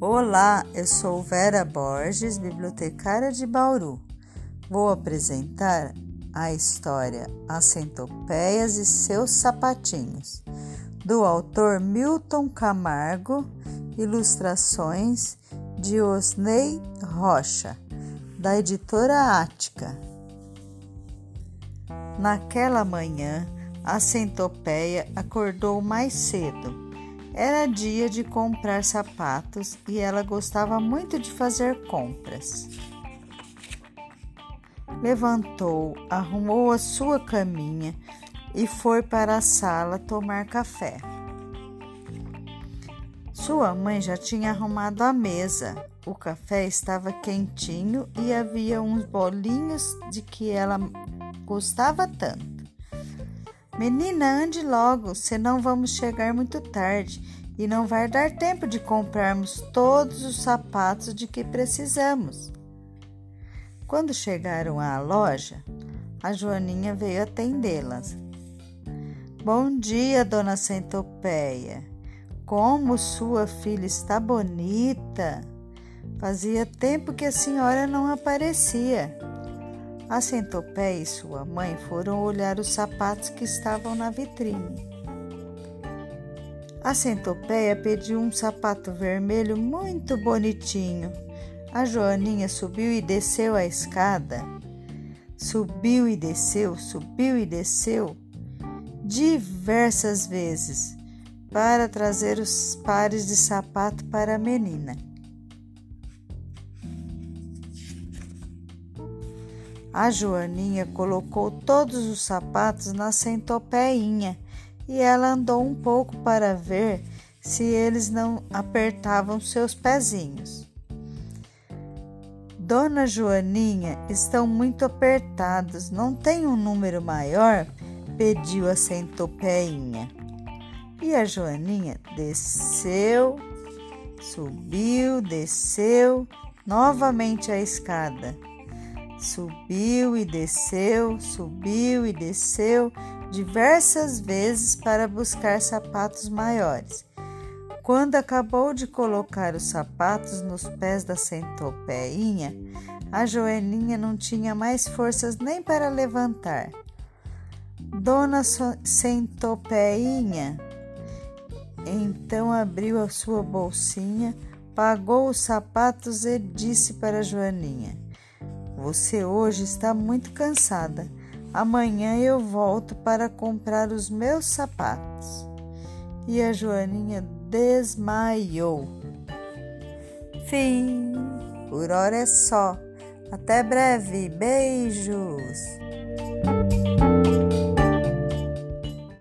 Olá, 0.00 0.66
eu 0.74 0.84
sou 0.84 1.22
Vera 1.22 1.64
Borges, 1.64 2.36
bibliotecária 2.36 3.30
de 3.30 3.46
Bauru. 3.46 4.00
Vou 4.68 4.88
apresentar 4.88 5.94
a 6.32 6.52
história 6.52 7.26
As 7.48 7.66
Centopeias 7.66 8.76
e 8.76 8.84
seus 8.84 9.30
Sapatinhos, 9.30 10.42
do 11.04 11.24
autor 11.24 11.78
Milton 11.78 12.48
Camargo, 12.48 13.46
ilustrações 13.96 15.36
de 15.78 16.00
Osney 16.00 16.82
Rocha, 17.04 17.78
da 18.38 18.58
editora 18.58 19.40
Ática. 19.40 19.96
Naquela 22.18 22.84
manhã, 22.84 23.46
a 23.84 24.00
centopeia 24.00 25.08
acordou 25.14 25.80
mais 25.80 26.12
cedo 26.12 26.81
era 27.34 27.66
dia 27.66 28.08
de 28.08 28.22
comprar 28.22 28.84
sapatos 28.84 29.78
e 29.88 29.98
ela 29.98 30.22
gostava 30.22 30.78
muito 30.78 31.18
de 31.18 31.30
fazer 31.30 31.86
compras. 31.86 32.68
Levantou, 35.02 35.94
arrumou 36.10 36.70
a 36.70 36.78
sua 36.78 37.18
caminha 37.18 37.94
e 38.54 38.66
foi 38.66 39.02
para 39.02 39.36
a 39.36 39.40
sala 39.40 39.98
tomar 39.98 40.46
café. 40.46 40.98
Sua 43.32 43.74
mãe 43.74 44.00
já 44.00 44.16
tinha 44.16 44.50
arrumado 44.50 45.02
a 45.02 45.12
mesa. 45.12 45.86
O 46.06 46.14
café 46.14 46.66
estava 46.66 47.12
quentinho 47.12 48.08
e 48.20 48.32
havia 48.32 48.82
uns 48.82 49.04
bolinhos 49.04 49.96
de 50.10 50.20
que 50.22 50.50
ela 50.50 50.78
gostava 51.44 52.06
tanto. 52.06 52.51
Menina, 53.78 54.42
ande 54.42 54.62
logo, 54.62 55.14
senão 55.14 55.60
vamos 55.60 55.96
chegar 55.96 56.34
muito 56.34 56.60
tarde 56.60 57.22
e 57.58 57.66
não 57.66 57.86
vai 57.86 58.06
dar 58.06 58.30
tempo 58.30 58.66
de 58.66 58.78
comprarmos 58.78 59.60
todos 59.72 60.24
os 60.24 60.42
sapatos 60.42 61.14
de 61.14 61.26
que 61.26 61.42
precisamos. 61.42 62.52
Quando 63.86 64.12
chegaram 64.12 64.78
à 64.78 65.00
loja, 65.00 65.62
a 66.22 66.32
Joaninha 66.32 66.94
veio 66.94 67.22
atendê-las. 67.22 68.16
Bom 69.42 69.78
dia, 69.78 70.24
dona 70.24 70.56
Centopeia. 70.56 71.82
Como 72.44 72.96
sua 72.98 73.46
filha 73.46 73.86
está 73.86 74.20
bonita! 74.20 75.40
Fazia 76.18 76.66
tempo 76.66 77.12
que 77.12 77.24
a 77.24 77.32
senhora 77.32 77.86
não 77.86 78.06
aparecia. 78.06 79.18
A 80.12 80.20
centopeia 80.20 81.00
e 81.00 81.06
sua 81.06 81.42
mãe 81.42 81.74
foram 81.88 82.22
olhar 82.22 82.60
os 82.60 82.68
sapatos 82.68 83.30
que 83.30 83.44
estavam 83.44 83.94
na 83.94 84.10
vitrine. 84.10 84.86
A 86.84 86.92
centopeia 86.92 87.74
pediu 87.74 88.20
um 88.20 88.30
sapato 88.30 88.92
vermelho 88.92 89.56
muito 89.56 90.18
bonitinho. 90.18 91.10
A 91.72 91.86
Joaninha 91.86 92.46
subiu 92.46 92.92
e 92.92 93.00
desceu 93.00 93.54
a 93.54 93.64
escada. 93.64 94.44
Subiu 95.34 96.06
e 96.06 96.14
desceu, 96.14 96.76
subiu 96.76 97.38
e 97.38 97.46
desceu 97.46 98.14
diversas 99.02 100.26
vezes 100.26 100.94
para 101.50 101.88
trazer 101.88 102.38
os 102.38 102.78
pares 102.84 103.26
de 103.26 103.34
sapato 103.34 104.04
para 104.04 104.34
a 104.34 104.38
menina. 104.38 104.94
A 109.92 110.10
Joaninha 110.10 110.86
colocou 110.86 111.50
todos 111.50 112.06
os 112.06 112.22
sapatos 112.22 112.92
na 112.92 113.12
centopeinha 113.12 114.38
e 114.88 114.98
ela 114.98 115.32
andou 115.32 115.62
um 115.64 115.74
pouco 115.74 116.16
para 116.18 116.54
ver 116.54 117.04
se 117.40 117.62
eles 117.62 118.08
não 118.10 118.42
apertavam 118.52 119.40
seus 119.40 119.74
pezinhos. 119.74 120.68
Dona 122.58 123.06
Joaninha, 123.06 123.98
estão 124.08 124.46
muito 124.46 124.84
apertados, 124.84 125.90
não 125.90 126.14
tem 126.14 126.46
um 126.46 126.56
número 126.56 127.02
maior? 127.02 127.66
pediu 128.16 128.68
a 128.68 128.76
centopeinha. 128.76 130.08
E 131.00 131.14
a 131.14 131.24
Joaninha 131.24 131.98
desceu, 132.14 133.36
subiu, 134.20 135.20
desceu 135.20 136.28
novamente 136.64 137.50
a 137.50 137.60
escada. 137.60 138.36
Subiu 139.22 140.16
e 140.16 140.24
desceu, 140.24 141.20
subiu 141.20 142.04
e 142.04 142.12
desceu 142.12 142.92
diversas 143.30 144.18
vezes 144.18 144.74
para 144.74 145.06
buscar 145.06 145.62
sapatos 145.62 146.28
maiores. 146.28 147.04
Quando 147.84 148.16
acabou 148.16 148.74
de 148.74 148.88
colocar 148.88 149.54
os 149.54 149.62
sapatos 149.62 150.42
nos 150.42 150.64
pés 150.64 151.04
da 151.04 151.14
centopeinha, 151.14 152.52
a 153.12 153.24
Joaninha 153.24 153.96
não 153.96 154.16
tinha 154.16 154.56
mais 154.56 154.88
forças 154.88 155.38
nem 155.38 155.62
para 155.62 155.88
levantar. 155.88 156.70
Dona 157.78 158.42
Centopeinha 158.42 160.58
então 161.86 162.50
abriu 162.50 163.00
a 163.00 163.08
sua 163.08 163.40
bolsinha, 163.40 164.36
pagou 164.74 165.28
os 165.28 165.38
sapatos 165.38 166.24
e 166.24 166.40
disse 166.40 166.94
para 166.94 167.22
Joaninha: 167.22 168.01
você 168.82 169.24
hoje 169.24 169.62
está 169.62 169.94
muito 169.94 170.32
cansada. 170.32 171.06
Amanhã 171.54 172.16
eu 172.18 172.40
volto 172.40 172.96
para 172.96 173.28
comprar 173.28 173.92
os 173.92 174.10
meus 174.10 174.46
sapatos. 174.46 175.46
E 176.26 176.42
a 176.42 176.52
Joaninha 176.52 177.24
desmaiou. 177.48 178.88
Fim. 180.46 181.12
Por 181.68 181.90
hora 181.90 182.16
é 182.16 182.26
só. 182.26 182.76
Até 183.30 183.62
breve. 183.62 184.28
Beijos. 184.28 185.58